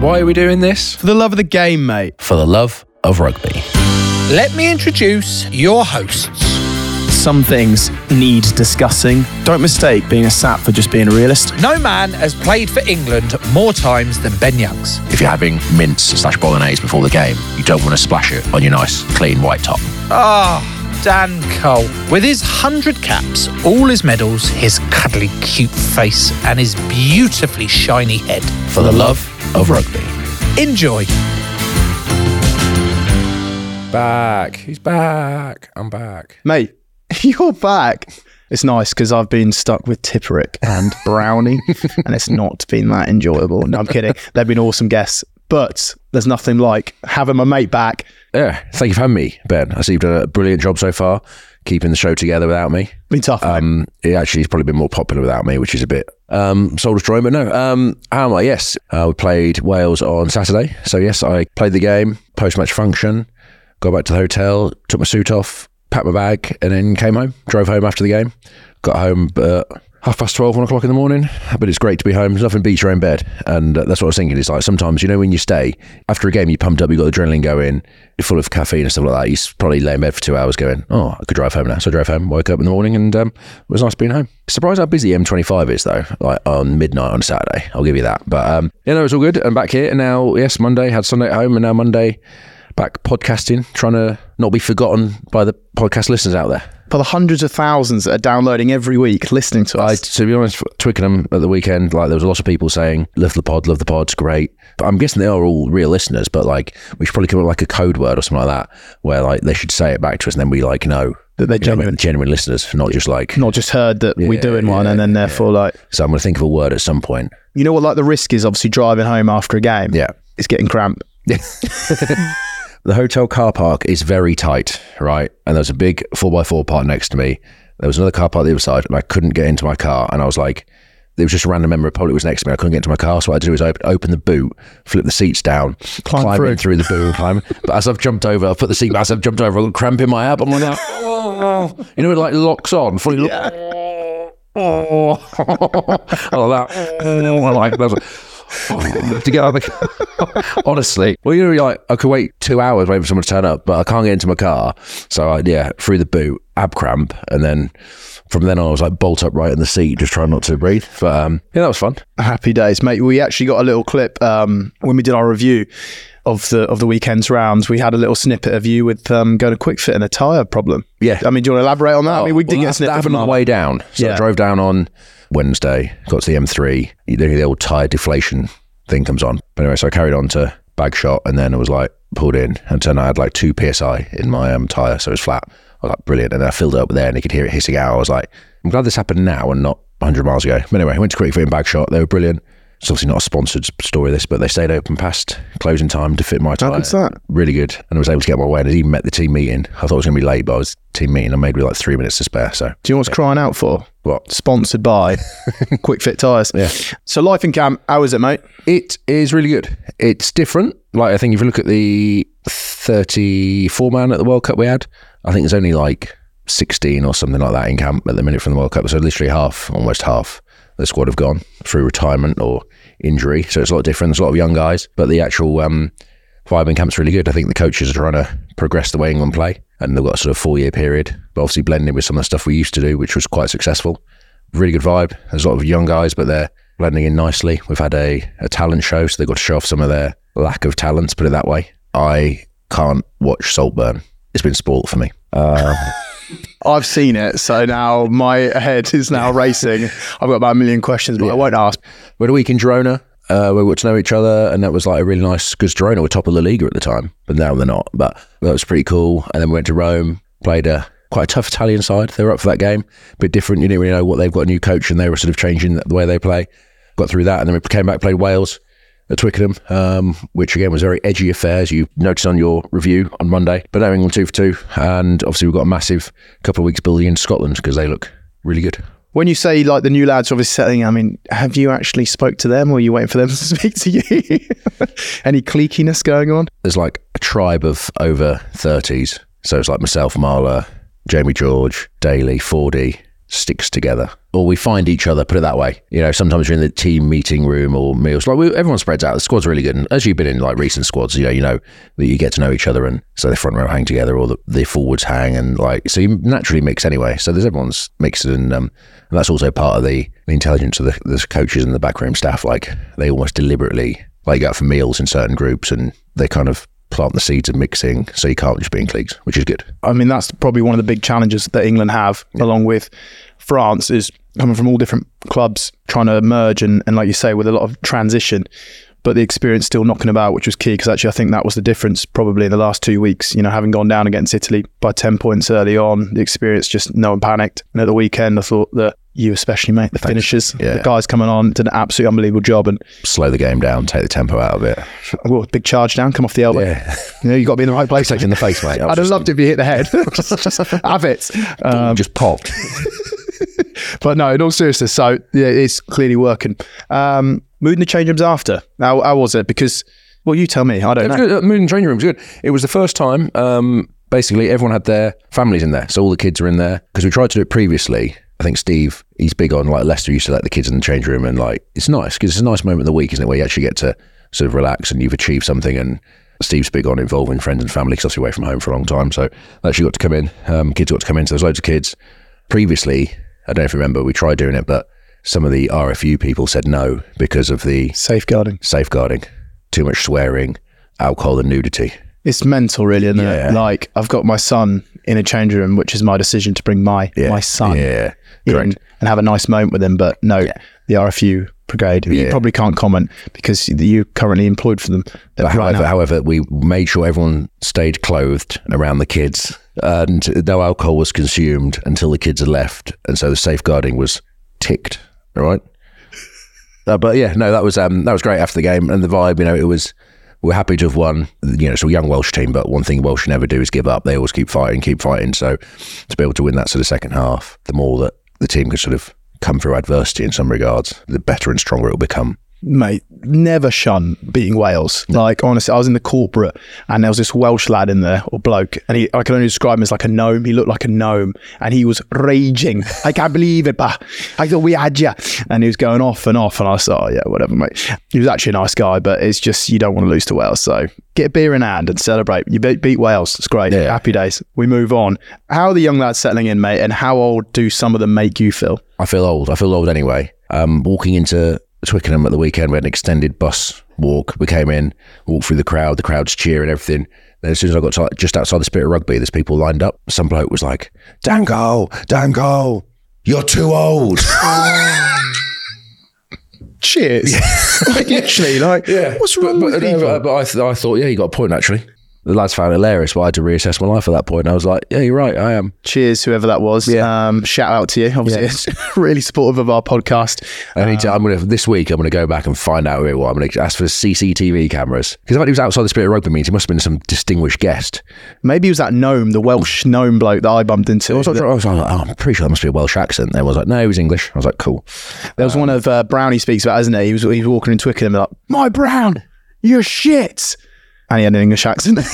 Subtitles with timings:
[0.00, 0.94] Why are we doing this?
[0.94, 2.14] For the love of the game, mate.
[2.20, 3.64] For the love of rugby.
[4.32, 6.46] Let me introduce your hosts.
[7.12, 9.24] Some things need discussing.
[9.42, 11.52] Don't mistake being a sap for just being a realist.
[11.60, 15.00] No man has played for England more times than Ben Youngs.
[15.12, 18.46] If you're having mince slash bolognese before the game, you don't want to splash it
[18.54, 19.80] on your nice, clean white top.
[20.12, 21.88] Ah, Dan Cole.
[22.08, 28.18] With his 100 caps, all his medals, his cuddly cute face, and his beautifully shiny
[28.18, 28.44] head.
[28.70, 29.18] For the love
[29.54, 30.00] of rugby.
[30.60, 31.04] Enjoy.
[33.92, 34.56] Back.
[34.56, 35.70] He's back.
[35.76, 36.38] I'm back.
[36.44, 36.74] Mate,
[37.22, 38.06] you're back.
[38.50, 41.60] It's nice because I've been stuck with Tipuric and Brownie,
[42.04, 43.66] and it's not been that enjoyable.
[43.66, 44.14] No, I'm kidding.
[44.34, 48.04] They've been awesome guests, but there's nothing like having my mate back.
[48.34, 48.62] Yeah.
[48.74, 49.72] Thank you for having me, Ben.
[49.72, 51.20] I see you've done a brilliant job so far,
[51.64, 52.90] keeping the show together without me.
[53.08, 53.42] Been tough.
[53.42, 56.76] Um, it actually has probably been more popular without me, which is a bit um,
[56.78, 57.24] soul destroying.
[57.24, 58.42] But no, um, how am I?
[58.42, 60.76] Yes, uh, we played Wales on Saturday.
[60.84, 63.26] So yes, I played the game, post match function,
[63.80, 67.14] got back to the hotel, took my suit off, packed my bag, and then came
[67.14, 67.34] home.
[67.48, 68.32] Drove home after the game.
[68.82, 69.64] Got home uh,
[70.02, 71.28] half past 12, 1 o'clock in the morning.
[71.58, 72.32] But it's great to be home.
[72.32, 73.26] There's nothing beats your own bed.
[73.46, 74.38] And uh, that's what I was thinking.
[74.38, 75.74] It's like sometimes, you know, when you stay,
[76.08, 77.82] after a game, you're pumped up, you've got adrenaline going,
[78.16, 79.30] you're full of caffeine and stuff like that.
[79.30, 81.78] You probably lay in bed for two hours going, oh, I could drive home now.
[81.78, 84.10] So I drove home, woke up in the morning, and um, it was nice being
[84.10, 84.28] home.
[84.48, 87.68] Surprised how busy M25 is, though, like on midnight on Saturday.
[87.74, 88.22] I'll give you that.
[88.26, 89.44] But um, yeah, no, it was all good.
[89.44, 89.88] I'm back here.
[89.88, 92.20] And now, yes, Monday, had Sunday at home, and now Monday,
[92.76, 96.77] back podcasting, trying to not be forgotten by the podcast listeners out there.
[96.90, 100.00] For the hundreds of thousands that are downloading every week, listening to I, us.
[100.16, 103.06] to be honest, Twickenham at the weekend, like there was a lot of people saying,
[103.16, 106.28] "Love the pod, love the pod's great." But I'm guessing they are all real listeners.
[106.28, 108.68] But like, we should probably come up with like a code word or something like
[108.68, 111.12] that, where like they should say it back to us, and then we like know
[111.36, 111.96] That they're you know, genuine.
[111.96, 113.36] genuine listeners, not just like.
[113.36, 116.10] Not just heard that we're Yeah, doing one, yeah, and then therefore, like, So I'm
[116.10, 117.32] going to think of a word at some point.
[117.54, 119.90] you know what, like the risk is obviously driving home after a game.
[119.94, 120.08] Yeah.
[120.38, 121.02] It's getting cramped.
[122.88, 125.30] The hotel car park is very tight, right?
[125.46, 127.38] And there's a big four by four part next to me.
[127.80, 130.08] There was another car park the other side, and I couldn't get into my car.
[130.10, 130.66] And I was like,
[131.16, 132.54] there was just a random member of public was next to me.
[132.54, 134.56] I couldn't get into my car, so what I do was open, open the boot,
[134.86, 135.74] flip the seats down,
[136.06, 136.56] Climb climb through.
[136.56, 137.42] through the boot, climb.
[137.60, 139.02] But as I've jumped over, I've put the seat back.
[139.02, 140.40] As I've jumped over, I've got cramp in my ab.
[140.40, 143.18] I'm like, oh, you know, it like locks on, fully.
[143.18, 143.52] Lock-
[144.56, 145.10] oh,
[146.32, 146.98] like that.
[147.04, 148.37] Oh, like that's.
[148.68, 150.62] To get out of the car.
[150.66, 153.44] Honestly, well, you know, like I could wait two hours waiting for someone to turn
[153.44, 154.74] up, but I can't get into my car.
[155.08, 157.70] So I, yeah, through the boot, ab cramp, and then
[158.30, 160.56] from then on, I was like bolt upright in the seat, just trying not to
[160.56, 160.84] breathe.
[161.00, 161.96] But um, yeah, that was fun.
[162.18, 163.02] Happy days, mate.
[163.02, 165.66] We actually got a little clip um, when we did our review
[166.28, 167.68] of the of the weekend's rounds.
[167.68, 170.08] We had a little snippet of you with um, going to Kwik Fit and a
[170.08, 170.84] tyre problem.
[171.00, 171.20] Yeah.
[171.24, 172.22] I mean, do you want to elaborate on that?
[172.22, 173.82] I mean, we did Well, get a snippet that happened on the way down.
[173.94, 174.14] So Yeah.
[174.14, 174.88] I drove down on
[175.30, 176.90] Wednesday, got to the M3.
[177.06, 178.48] The, the old tyre deflation
[178.88, 179.40] thing comes on.
[179.54, 182.56] But anyway, so I carried on to Bagshot, and then it was like pulled in,
[182.68, 185.44] and turned I had like two psi in my um, tyre, so it was flat.
[185.46, 186.32] I was like, brilliant.
[186.32, 187.94] And then I filled it up there, and you could hear it hissing out.
[187.94, 188.30] I was like,
[188.64, 190.58] I'm glad this happened now and not 100 miles ago.
[190.70, 191.88] But anyway, I went to Kwik Fit in Bagshot.
[191.90, 192.42] They were brilliant.
[192.80, 196.22] It's obviously not a sponsored story, this, but they stayed open past closing time to
[196.24, 196.72] fit my time.
[196.72, 197.12] good's that?
[197.28, 197.74] Really good.
[197.90, 198.60] And I was able to get my way.
[198.60, 199.66] And I even met the team meeting.
[199.78, 201.32] I thought it was going to be late, but I was team meeting.
[201.32, 202.52] I made me like three minutes to spare.
[202.52, 203.84] So Do you know what's crying out for?
[204.04, 204.30] what?
[204.30, 205.16] Sponsored by
[205.82, 206.52] Kwik Fit Tires.
[206.54, 206.70] Yeah.
[207.04, 208.40] So life in camp, how is it, mate?
[208.66, 209.76] It is really good.
[209.98, 210.76] It's different.
[210.94, 214.66] Like I think if you look at the 34 man at the World Cup we
[214.66, 214.86] had,
[215.24, 216.16] I think there's only like
[216.46, 218.88] 16 or something like that in camp at the minute from the World Cup.
[218.88, 220.40] So literally half, almost half
[220.78, 222.62] the squad have gone through retirement or
[223.04, 223.42] injury.
[223.42, 224.10] So it's a lot different.
[224.10, 225.92] There's a lot of young guys, but the actual um,
[226.46, 227.28] vibe camp's really good.
[227.28, 230.14] I think the coaches are trying to progress the way England play, and they've got
[230.14, 232.56] a sort of four year period, but obviously blending with some of the stuff we
[232.56, 234.02] used to do, which was quite successful.
[234.54, 235.14] Really good vibe.
[235.30, 237.60] There's a lot of young guys, but they're blending in nicely.
[237.68, 240.14] We've had a, a talent show, so they've got to show off some of their
[240.36, 241.70] lack of talents, put it that way.
[241.92, 244.02] I can't watch Saltburn.
[244.32, 245.10] It's been sport for me.
[245.32, 245.74] Uh,
[246.64, 249.84] I've seen it, so now my head is now racing.
[249.84, 251.80] I've got about a million questions, but I won't ask.
[252.18, 253.00] we had a week in Girona.
[253.30, 255.54] uh, we got to know each other, and that was like a really nice.
[255.54, 257.88] Because Girona were top of the Liga at the time, but now they're not.
[257.94, 259.24] But that was pretty cool.
[259.32, 262.10] And then we went to Rome, played a quite a tough Italian side.
[262.10, 263.62] They were up for that game, a bit different.
[263.62, 265.36] You didn't really know what they've got a new coach, and they were sort of
[265.36, 266.46] changing the way they play.
[266.96, 268.60] Got through that, and then we came back, played Wales
[269.10, 272.62] at Twickenham, um, which again was a very edgy affair, as you noticed on your
[272.70, 273.64] review on Monday.
[273.72, 276.12] But now England two for two, and obviously we've got a massive
[276.42, 278.10] couple of weeks building in Scotland because they look
[278.44, 278.82] really good.
[279.12, 282.04] When you say like the new lads are obviously settling, I mean, have you actually
[282.04, 284.02] spoke to them, or are you waiting for them to speak to you?
[285.24, 286.48] Any cliquiness going on?
[286.62, 289.18] there's like a tribe of over 30s.
[289.44, 290.66] So it's like myself, Marler,
[291.08, 294.10] Jamie George, Daly, Fordy, sticks together.
[294.32, 295.82] Or we find each other, put it that way.
[295.90, 298.26] You know, sometimes you're in the team meeting room or meals.
[298.26, 299.14] Like we, everyone spreads out.
[299.14, 299.76] The squad's really good.
[299.76, 301.58] And as you've been in like recent squads, you know, you know
[301.96, 304.26] that you get to know each other and so the front row hang together or
[304.26, 307.16] the, the forwards hang and like, so you naturally mix anyway.
[307.16, 308.70] So there's everyone's mixed and, um,
[309.10, 312.14] and that's also part of the, the intelligence of the, the coaches and the backroom
[312.14, 312.44] staff.
[312.44, 316.48] Like they almost deliberately like go out for meals in certain groups and they kind
[316.48, 319.44] of plant the seeds of mixing so you can't just be in cliques, which is
[319.44, 319.64] good.
[319.82, 322.90] I mean, that's probably one of the big challenges that England have, along with
[323.38, 327.34] France, is coming from all different clubs, trying to merge and, and like you say,
[327.34, 328.44] with a lot of transition.
[329.04, 331.54] But the experience still knocking about, which was key, because actually I think that was
[331.54, 333.34] the difference probably in the last two weeks.
[333.34, 336.94] You know, having gone down against Italy by 10 points early on, the experience just
[336.94, 337.62] no one panicked.
[337.72, 340.74] And at the weekend, I thought that you especially, mate, the finishers, Yeah.
[340.74, 342.68] the guys coming on, did an absolutely unbelievable job.
[342.68, 344.78] And Slow the game down, take the tempo out of it.
[345.24, 346.60] well, big charge down, come off the elbow.
[346.60, 346.94] Yeah.
[347.24, 348.08] You know, you got to be in the right place.
[348.08, 348.80] Take in the face, mate.
[348.80, 349.88] I'd have loved it if you hit the head.
[350.84, 351.30] have it.
[351.64, 352.52] Um, just popped.
[354.00, 356.56] but no, in all seriousness, so yeah, it's clearly working.
[356.90, 358.62] Um, mood in the change rooms after.
[358.78, 359.46] How, how was it?
[359.48, 359.84] Because,
[360.24, 360.80] well, you tell me.
[360.82, 361.38] I don't know.
[361.38, 362.20] Uh, Moon training room was good.
[362.44, 363.30] It was the first time.
[363.34, 366.82] Um, basically, everyone had their families in there, so all the kids are in there
[366.92, 368.16] because we tried to do it previously.
[368.40, 370.80] I think Steve, he's big on like Leicester used to let the kids in the
[370.82, 373.22] change room, and like it's nice because it's a nice moment of the week, isn't
[373.24, 373.96] it, where you actually get to
[374.32, 375.76] sort of relax and you've achieved something.
[375.76, 375.98] And
[376.40, 378.84] Steve's big on involving friends and family because obviously away from home for a long
[378.84, 379.28] time, so
[379.62, 380.30] they actually got to come in.
[380.46, 381.96] Um, kids got to come in, so there's loads of kids.
[382.48, 383.10] Previously,
[383.48, 384.88] I don't know if you remember, we tried doing it, but
[385.24, 388.58] some of the RFU people said no because of the Safeguarding.
[388.62, 389.24] safeguarding,
[389.72, 390.56] too much swearing,
[391.00, 391.92] alcohol and nudity.
[392.24, 393.50] It's mental, really, isn't Yeah.
[393.50, 393.54] it?
[393.54, 396.82] Like, I've got my son in a change room, which is my decision to bring
[396.84, 397.30] my Yeah.
[397.30, 398.14] my son Yeah.
[398.48, 399.96] In and have a nice moment with him.
[399.96, 400.46] But no,
[400.86, 405.04] the RFU brigade, you probably can't comment because you're currently employed for them.
[405.38, 405.88] Right however, now.
[405.88, 411.78] however, we made sure everyone stayed clothed around the kids and no alcohol was consumed
[411.86, 412.92] until the kids had left.
[413.06, 414.20] And so the safeguarding was
[414.60, 414.98] ticked,
[415.36, 415.60] all right?
[416.86, 419.08] Uh, but yeah, no, that was um, that was great after the game and the
[419.08, 419.38] vibe.
[419.38, 419.92] You know, it was
[420.40, 421.28] we're happy to have won.
[421.42, 423.86] You know, it's a young Welsh team, but one thing Welsh never do is give
[423.86, 424.04] up.
[424.04, 425.34] They always keep fighting, keep fighting.
[425.34, 428.48] So to be able to win that sort of second half, the more that the
[428.48, 431.92] team can sort of come through adversity in some regards, the better and stronger it
[431.92, 432.38] will become.
[432.62, 435.06] Mate, never shun beating Wales.
[435.08, 436.56] Like honestly, I was in the corporate
[436.88, 439.46] and there was this Welsh lad in there or bloke, and he I can only
[439.46, 440.44] describe him as like a gnome.
[440.44, 442.84] He looked like a gnome, and he was raging.
[443.04, 444.02] I can't believe it, but
[444.38, 445.12] I thought we had you,
[445.50, 446.60] and he was going off and off.
[446.60, 447.90] And I thought, oh, yeah, whatever, mate.
[448.10, 450.34] He was actually a nice guy, but it's just you don't want to lose to
[450.34, 450.60] Wales.
[450.60, 452.44] So get a beer in hand and celebrate.
[452.48, 453.36] You beat, beat Wales.
[453.38, 453.72] It's great.
[453.72, 453.84] Yeah.
[453.84, 454.42] Happy days.
[454.56, 455.18] We move on.
[455.50, 456.80] How are the young lads settling in, mate?
[456.80, 458.80] And how old do some of them make you feel?
[458.98, 459.50] I feel old.
[459.50, 460.32] I feel old anyway.
[460.50, 464.34] Um, walking into Twickenham at the weekend, we had an extended bus walk.
[464.38, 464.92] We came in,
[465.26, 467.06] walked through the crowd, the crowd's cheering, everything.
[467.40, 469.56] Then as soon as I got to just outside the Spirit of Rugby, there's people
[469.56, 470.00] lined up.
[470.08, 470.92] Some bloke was like,
[471.22, 472.84] Dan Cole, Dango,
[473.24, 474.18] you're too old.
[476.80, 477.34] Cheers.
[477.88, 479.16] like, literally, like, yeah.
[479.18, 480.06] what's wrong but, with but, people?
[480.06, 481.84] uh, but I, th- I thought, yeah, you got a point actually.
[482.28, 484.40] The lads found it hilarious, but I had to reassess my life at that point.
[484.40, 485.72] And I was like, yeah, you're right, I am.
[485.82, 486.86] Cheers, whoever that was.
[486.86, 487.28] Yeah.
[487.28, 488.12] Um, shout out to you.
[488.14, 490.44] Obviously, it's really supportive of our podcast.
[490.76, 491.10] I need to.
[491.10, 491.90] I'm gonna this week.
[491.90, 493.30] I'm gonna go back and find out who it was.
[493.30, 496.12] I'm gonna ask for CCTV cameras because I thought he was outside the Spirit of
[496.12, 496.52] Rugby meeting.
[496.52, 498.02] He must have been some distinguished guest.
[498.42, 501.14] Maybe it was that gnome, the Welsh gnome bloke that I bumped into.
[501.14, 502.98] I was like, I was like, oh, I'm pretty sure that must be a Welsh
[502.98, 503.32] accent.
[503.32, 504.30] There was like, no, he was English.
[504.34, 504.84] I was like, cool.
[505.36, 507.06] There was one of uh, Brownie speaks about, isn't he?
[507.06, 509.22] He was, he was walking in Twickenham like, my Brown,
[509.62, 510.56] you're shit.
[511.10, 511.96] And he had an English accent.
[511.96, 512.04] but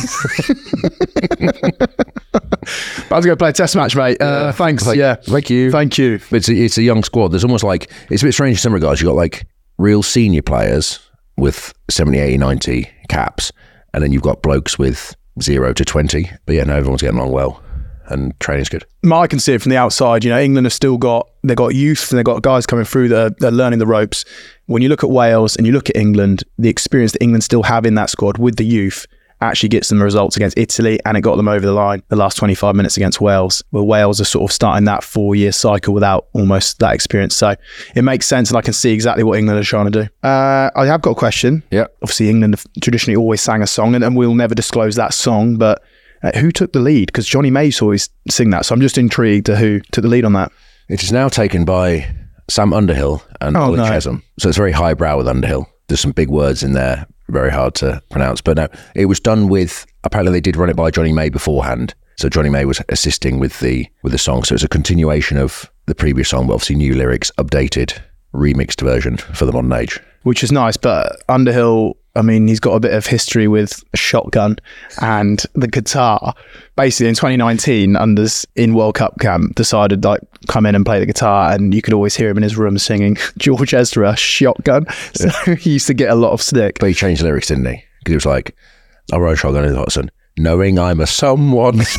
[3.10, 4.20] I was going to play a test match, mate.
[4.20, 4.86] Uh, thanks.
[4.86, 5.16] Like, yeah.
[5.16, 5.72] thank you.
[5.72, 6.20] Thank you.
[6.30, 7.28] But it's a, it's a young squad.
[7.28, 9.00] There's almost like it's a bit strange in some regards.
[9.00, 9.46] You've got like
[9.78, 11.00] real senior players
[11.36, 13.50] with 70, 80, 90 caps,
[13.92, 16.30] and then you've got blokes with zero to 20.
[16.46, 17.62] But yeah, no, everyone's getting along well,
[18.06, 18.84] and training's good.
[19.12, 20.24] I can see it from the outside.
[20.24, 23.08] You know, England have still got they've got youth and they've got guys coming through
[23.08, 24.24] that are, they're learning the ropes.
[24.66, 27.62] When you look at Wales and you look at England, the experience that England still
[27.64, 29.06] have in that squad with the youth
[29.40, 32.37] actually gets them results against Italy and it got them over the line the last
[32.37, 36.28] 25 minutes against Wales, where Wales are sort of starting that four year cycle without
[36.33, 37.37] almost that experience.
[37.37, 37.54] So
[37.94, 40.26] it makes sense and I can see exactly what England are trying to do.
[40.26, 41.62] Uh, I have got a question.
[41.71, 41.87] Yeah.
[42.02, 45.56] Obviously, England have traditionally always sang a song and, and we'll never disclose that song,
[45.56, 45.83] but
[46.23, 47.06] uh, who took the lead?
[47.06, 48.64] Because Johnny Mays always sing that.
[48.64, 50.52] So I'm just intrigued to who took the lead on that.
[50.88, 52.14] It is now taken by
[52.48, 53.84] Sam Underhill and Oh, Ollie no.
[53.84, 54.22] Chessum.
[54.38, 55.68] So it's very highbrow with Underhill.
[55.88, 58.40] There's some big words in there, very hard to pronounce.
[58.40, 59.86] But no, it was done with.
[60.04, 61.94] Apparently, they did run it by Johnny May beforehand.
[62.16, 64.44] So Johnny May was assisting with the with the song.
[64.44, 67.98] So it's a continuation of the previous song, but obviously new lyrics, updated,
[68.34, 70.00] remixed version for the modern age.
[70.22, 70.76] which is nice.
[70.76, 74.59] But Underhill, I mean, he's got a bit of history with a shotgun
[75.00, 76.35] and the guitar.
[76.76, 81.06] Basically, in 2019, Unders in World Cup camp decided like come in and play the
[81.06, 84.87] guitar, and you could always hear him in his room singing George Ezra shotgun.
[85.14, 86.78] So he used to get a lot of stick.
[86.78, 87.83] But he changed the lyrics, didn't he?
[87.99, 88.54] Because he was like,
[89.12, 91.80] I wrote Shotgun in Hudson, knowing I'm a someone.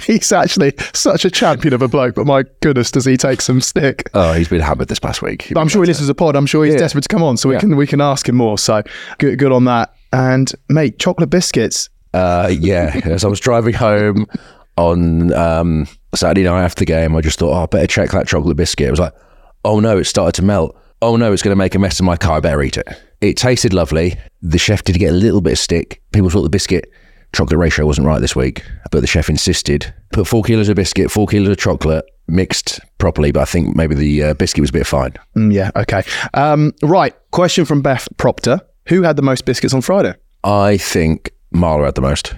[0.00, 3.60] He's actually such a champion of a bloke, but my goodness, does he take some
[3.60, 4.08] stick?
[4.14, 5.48] oh, he's been hammered this past week.
[5.52, 6.36] But I'm sure he listens to pod.
[6.36, 6.80] I'm sure he's Yeah.
[6.80, 7.60] desperate to come on, so we Yeah.
[7.60, 8.58] can we can ask him more.
[8.58, 8.82] So
[9.18, 9.92] good, good on that.
[10.12, 11.88] And mate, chocolate biscuits.
[12.14, 14.26] Uh, yeah, as I was driving home
[14.76, 18.26] on um, Saturday night after the game, I just thought, oh, I better check that
[18.26, 18.88] chocolate biscuit.
[18.88, 19.12] I was like,
[19.64, 20.76] oh no, it started to melt.
[21.02, 22.38] Oh no, it's going to make a mess in my car.
[22.38, 22.86] I better eat it.
[23.20, 24.16] It tasted lovely.
[24.42, 26.00] The chef did get a little bit of stick.
[26.12, 26.90] People thought the biscuit
[27.32, 31.10] chocolate ratio wasn't right this week, but the chef insisted put four kilos of biscuit,
[31.10, 33.32] four kilos of chocolate mixed properly.
[33.32, 35.14] But I think maybe the uh, biscuit was a bit fine.
[35.36, 36.02] Mm, yeah, okay.
[36.34, 37.14] Um, right.
[37.30, 38.60] Question from Beth Proctor.
[38.88, 40.14] Who had the most biscuits on Friday?
[40.44, 42.34] I think Marler had the most.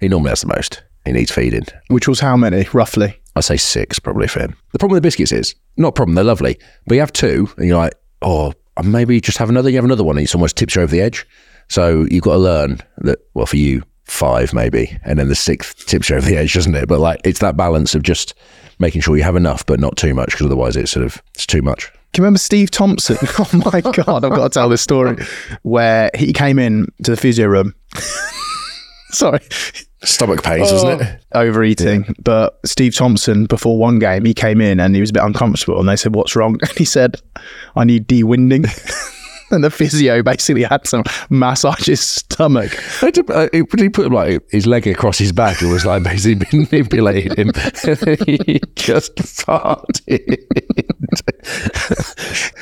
[0.00, 0.82] He normally has the most.
[1.04, 1.66] He needs feeding.
[1.88, 3.20] Which was how many, roughly?
[3.36, 4.56] I'd say six probably for him.
[4.72, 7.48] The problem with the biscuits is not a problem, they're lovely, but you have two
[7.56, 9.70] and you're like, oh, maybe just have another.
[9.70, 11.26] You have another one and it almost tips you over the edge.
[11.68, 13.18] So you've got to learn that.
[13.34, 16.74] Well, for you, five maybe, and then the sixth tips you over the edge, doesn't
[16.74, 16.88] it?
[16.88, 18.34] But like it's that balance of just
[18.78, 21.46] making sure you have enough, but not too much, because otherwise it's sort of it's
[21.46, 21.90] too much.
[22.12, 23.16] Can you remember Steve Thompson?
[23.38, 25.16] Oh my God, I've got to tell this story
[25.62, 27.74] where he came in to the physio room.
[29.10, 29.40] Sorry,
[30.02, 31.24] Stomach pains, wasn't it?
[31.32, 32.14] Oh, overeating.
[32.22, 35.78] But Steve Thompson, before one game, he came in and he was a bit uncomfortable.
[35.80, 36.58] And they said, What's wrong?
[36.62, 37.20] And he said,
[37.76, 38.64] I need de-winding.
[39.50, 42.72] and the physio basically had to massage his stomach.
[43.02, 46.46] I did, uh, he put like his leg across his back and was like basically
[46.70, 47.48] manipulated him.
[48.26, 50.36] he just farted.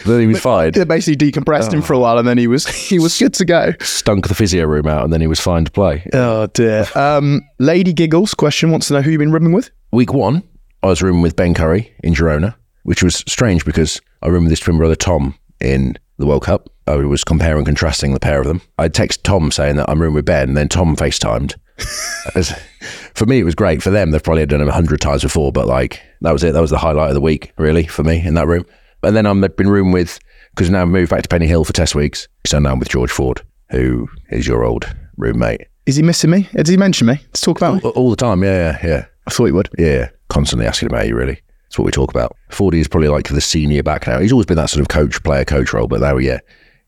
[0.05, 0.73] then he was fine.
[0.73, 3.45] They basically decompressed him for a while and then he was he was good to
[3.45, 3.73] go.
[3.81, 6.07] Stunk the physio room out and then he was fine to play.
[6.13, 6.87] Oh dear.
[6.95, 9.71] Um, Lady Giggles question wants to know who you've been rooming with.
[9.93, 10.43] Week one,
[10.83, 14.53] I was rooming with Ben Curry in Girona, which was strange because I roomed with
[14.53, 16.69] his twin brother Tom in the World Cup.
[16.87, 18.61] I was comparing and contrasting the pair of them.
[18.79, 21.55] I text Tom saying that I'm rooming with Ben, and then Tom FaceTimed.
[23.15, 23.83] For me, it was great.
[23.83, 26.53] For them, they've probably done it a hundred times before, but like that was it.
[26.53, 28.65] That was the highlight of the week, really, for me in that room.
[29.03, 30.19] And then I've been room with
[30.55, 32.29] because now I've moved back to Penny Hill for test weeks.
[32.47, 35.67] So now I'm with George Ford, who is your old roommate.
[35.87, 36.49] Is he missing me?
[36.55, 37.15] Did he mention me?
[37.15, 37.81] Let's talk about me.
[37.85, 39.05] All, all the time, yeah, yeah, yeah.
[39.27, 39.69] I thought he would.
[39.79, 41.41] Yeah, constantly asking about you, really.
[41.73, 42.37] That's what we talk about.
[42.51, 44.19] Fordy is probably like the senior back now.
[44.19, 46.41] He's always been that sort of coach, player, coach role, but now, yeah,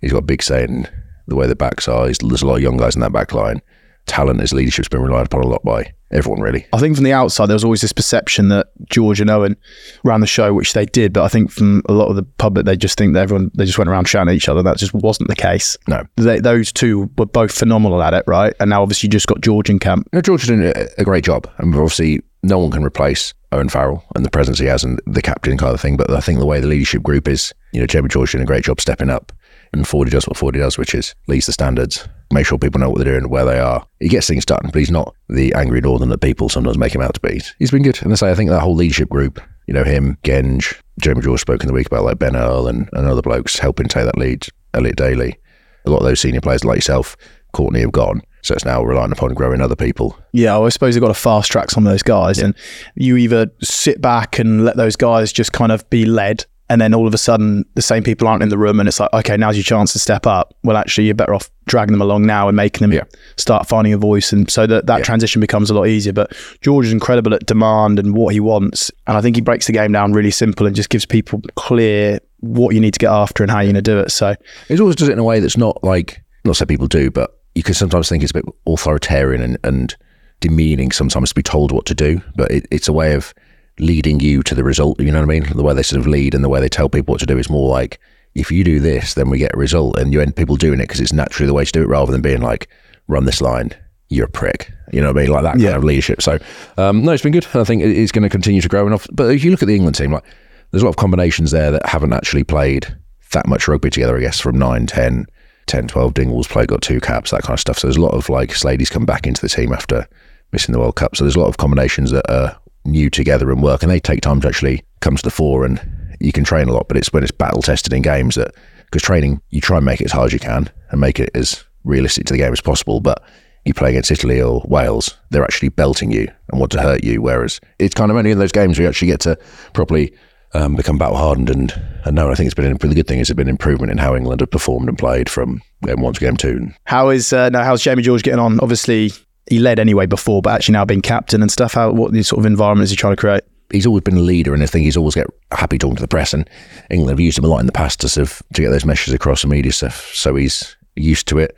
[0.03, 0.87] he's got a big say in
[1.27, 2.07] the way the backs are.
[2.07, 3.63] He's, there's a lot of young guys in that back line.
[4.07, 6.67] Talent, his leadership's been relied upon a lot by everyone, really.
[6.73, 9.57] I think from the outside, there was always this perception that George and Owen
[10.05, 11.13] ran the show, which they did.
[11.13, 13.65] But I think from a lot of the public, they just think that everyone, they
[13.65, 14.63] just went around shouting at each other.
[14.63, 15.77] That just wasn't the case.
[15.89, 16.05] No.
[16.17, 18.55] They, those two were both phenomenal at it, right?
[18.61, 20.09] And now obviously you just got George in camp.
[20.13, 21.51] No, George is doing a, a great job.
[21.59, 25.23] And obviously, no one can replace Owen Farrell and the presence he has and the
[25.23, 25.97] captain kind of thing.
[25.97, 28.47] But I think the way the leadership group is, you know, Jamie George doing a
[28.47, 29.33] great job stepping up.
[29.79, 32.89] And Fordy does what Fordy does, which is leads the standards, make sure people know
[32.91, 33.85] what they're doing where they are.
[33.99, 37.03] He gets things done, but he's not the angry northern that people sometimes make him
[37.03, 37.41] out to be.
[37.59, 38.01] He's been good.
[38.03, 41.41] And I say, I think that whole leadership group, you know, him, Genge, Jamie George
[41.41, 44.17] spoke in the week about like Ben Earl and, and other blokes helping take that
[44.17, 45.39] lead, Elliot Daly.
[45.87, 47.17] A lot of those senior players like yourself,
[47.53, 48.23] Courtney, have gone.
[48.43, 50.17] So it's now relying upon growing other people.
[50.33, 52.55] Yeah, well, I suppose they've got to fast track some of those guys, and
[52.95, 56.95] you either sit back and let those guys just kind of be led, and then
[56.95, 59.37] all of a sudden the same people aren't in the room, and it's like, okay,
[59.37, 60.55] now's your chance to step up.
[60.65, 63.05] Well, actually, you're better off dragging them along now and making them Yeah.
[63.37, 65.05] start finding a voice, and so that that Yeah.
[65.05, 66.13] transition becomes a lot easier.
[66.13, 69.67] But George is incredible at demand and what he wants, and I think he breaks
[69.67, 73.11] the game down really simple and just gives people clear what you need to get
[73.11, 74.11] after and how you're going to do it.
[74.11, 74.35] So
[74.69, 77.31] He always does it in a way that's not like, not so people do, but
[77.55, 79.97] you can sometimes think it's a bit authoritarian and, and
[80.41, 82.21] demeaning sometimes to be told what to do.
[82.37, 83.33] But it, it's a way of
[83.79, 85.01] leading you to the result.
[85.01, 85.57] You know what I mean?
[85.57, 87.39] The way they sort of lead and the way they tell people what to do
[87.39, 87.99] is more like,
[88.35, 89.99] if you do this, then we get a result.
[89.99, 92.13] And you end people doing it because it's naturally the way to do it rather
[92.13, 92.69] than being like,
[93.09, 93.71] run this line,
[94.09, 94.71] you're a prick.
[94.93, 95.31] You know what I mean?
[95.31, 95.71] Like that Yeah.
[95.71, 96.23] kind of leadership.
[96.23, 96.39] So,
[96.77, 97.47] um, no, it's been good.
[97.53, 98.87] And I think it's going to continue to grow.
[98.87, 99.07] enough.
[99.13, 100.25] But if you look at the England team, like,
[100.71, 102.97] there's a lot of combinations there that haven't actually played
[103.33, 105.27] that much rugby together, I guess, from 9, 10,
[105.67, 106.15] 10, 12.
[106.15, 107.79] Dingwall's played, got two caps, that kind of stuff.
[107.79, 110.07] So there's a lot of like Slady's come back into the team after
[110.53, 111.15] missing the World Cup.
[111.17, 114.21] So there's a lot of combinations that are new together and work, and they take
[114.21, 115.65] time to actually come to the fore.
[115.65, 115.81] And
[116.21, 119.03] you can train a lot, but it's when it's battle tested in games that, because
[119.03, 121.65] training, you try and make it as hard as you can and make it as
[121.85, 123.01] realistic to the game as possible.
[123.01, 123.23] But
[123.65, 127.23] you play against Italy or Wales, they're actually belting you and want to hurt you.
[127.23, 129.39] Whereas it's kind of only in those games where you actually get to
[129.73, 130.15] properly
[130.53, 131.51] um, become battle hardened.
[131.51, 131.73] And,
[132.05, 133.21] and no, I think it's been a really good thing.
[133.21, 136.37] It's been improvement in how England have performed and played from game one to game
[136.37, 136.69] two.
[136.85, 137.65] How is uh, now?
[137.65, 138.61] How's Jamie George getting on?
[138.61, 139.11] Obviously,
[139.49, 141.75] he led anyway before, but actually now being captain and stuff.
[141.75, 143.45] How what sort of environment is he trying to create?
[143.71, 146.09] He's always been a leader, and I think he's always get happy talking to the
[146.09, 146.33] press.
[146.33, 146.49] And
[146.91, 148.85] England have used him a lot in the past to sort of to get those
[148.85, 150.13] messages across and media stuff.
[150.15, 151.57] So he's used to it.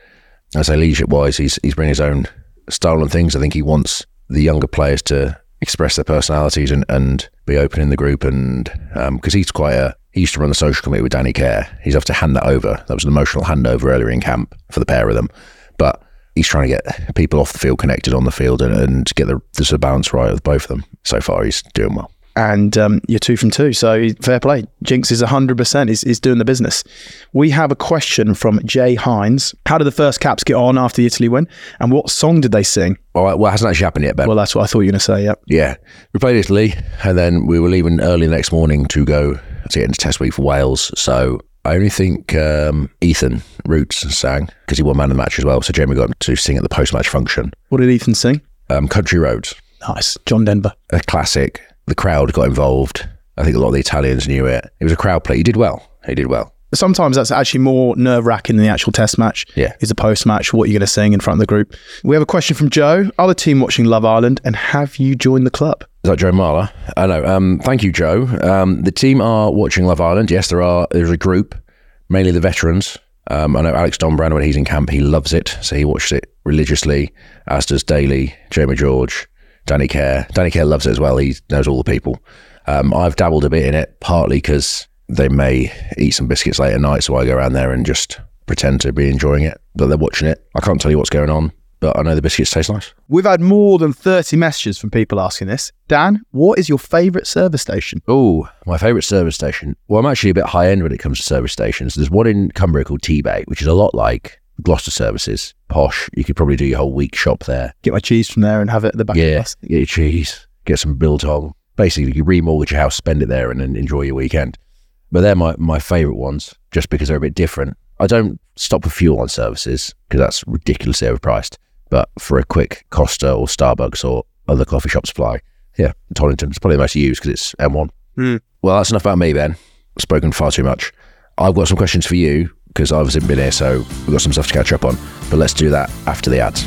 [0.55, 2.27] I say leadership wise, he's he's bringing his own
[2.69, 3.37] style and things.
[3.37, 7.81] I think he wants the younger players to express their personalities and, and be open
[7.81, 8.25] in the group.
[8.25, 11.35] And um, because he's quite a he used to run the social committee with Danny
[11.35, 11.79] Care.
[11.83, 12.83] He's have to hand that over.
[12.89, 15.29] That was an emotional handover earlier in camp for the pair of them.
[15.77, 16.03] But
[16.37, 19.27] he's trying to get people off the field connected on the field and, and get
[19.27, 20.85] the, the sort of balance right with both of them.
[21.03, 22.13] So far, he's doing well.
[22.37, 24.65] And um, you're two from two, so fair play.
[24.83, 26.85] Jinx is 100%, is, is doing the business.
[27.33, 29.55] We have a question from Jay Hines.
[29.65, 31.49] How did the first Caps get on after the Italy win?
[31.81, 32.99] And what song did they sing?
[33.15, 34.29] Well, it hasn't actually happened yet, Ben.
[34.29, 35.35] Well, that's what I thought you were going to say, yeah.
[35.47, 35.77] yeah,
[36.13, 39.79] we played Italy, and then we were leaving early the next morning to go to
[39.79, 40.93] get into test week for Wales.
[40.95, 45.39] So I only think um, Ethan Roots sang because he won man of the match
[45.39, 45.61] as well.
[45.63, 47.53] So Jamie got him to sing at the post match function.
[47.69, 48.41] What did Ethan sing?
[48.71, 49.55] Um, Country Roads,
[49.89, 50.17] Nice.
[50.27, 50.73] John Denver.
[50.91, 51.61] a classic.
[51.87, 53.07] The crowd got involved.
[53.37, 54.65] I think a lot of the Italians knew it.
[54.81, 55.37] It was a crowd play.
[55.37, 55.89] He did well.
[56.07, 56.53] He did well.
[56.75, 59.47] Sometimes that's actually more nerve wracking than the actual test match.
[59.55, 59.75] Yeah.
[59.81, 61.75] Is the post match, what you're going to sing in front of the group.
[62.03, 63.09] We have a question from Joe.
[63.19, 65.85] Are the team watching Love Island and have you joined the club?
[66.07, 66.73] Is that Joe Marler?
[66.97, 67.27] I know.
[67.27, 68.29] Um, thank you, Joe.
[68.41, 70.31] Um, the team are watching Love Island.
[70.31, 70.87] Yes, there are.
[70.93, 71.57] There's a group,
[72.09, 72.97] mainly the veterans.
[73.29, 76.13] Um, I know Alex Dombrandt when he's in camp, he loves it, so he watches
[76.13, 77.13] it religiously.
[77.49, 79.27] As does Daly, Jamie George,
[79.65, 80.29] Danny Care.
[80.33, 81.17] Danny Care loves it as well.
[81.17, 82.21] He knows all the people.
[82.69, 86.75] Um, I've dabbled a bit in it, partly because they may eat some biscuits late
[86.75, 89.61] at night, so I go around there and just pretend to be enjoying it.
[89.75, 90.47] But they're watching it.
[90.55, 92.93] I can't tell you what's going on, but I know the biscuits taste nice.
[93.09, 95.73] We've had more than 30 messages from people asking this.
[95.89, 98.01] Dan, what is your favourite service station?
[98.09, 99.77] Oh, my favourite service station.
[99.89, 101.95] Well, I'm actually a bit high end when it comes to service stations.
[101.95, 105.55] There's one in Cumbria called Tebay, which is a lot like Gloucester services.
[105.69, 106.09] Posh.
[106.17, 107.75] You could probably do your whole week shop there.
[107.83, 109.55] Get my cheese from there and have it at the back of the Yeah, bus.
[109.63, 111.53] get your cheese, get some biltong.
[111.77, 114.57] Basically, you remortgage your house, spend it there, and then enjoy your weekend.
[115.13, 117.77] But they're my, my favourite ones, just because they're a bit different.
[118.01, 121.57] I don't stop for fuel on services because that's ridiculously overpriced.
[121.91, 125.41] But for a quick Costa or Starbucks or other coffee shop supply,
[125.79, 127.91] yeah, Toddington's probably the most used because it's M1.
[128.17, 128.37] Hmm.
[128.63, 129.53] Well, that's enough about me, Ben.
[129.53, 130.93] I've spoken far too much.
[131.39, 134.33] I've got some questions for you because I haven't been here, so we've got some
[134.33, 134.97] stuff to catch up on.
[135.31, 136.67] But let's do that after the ads.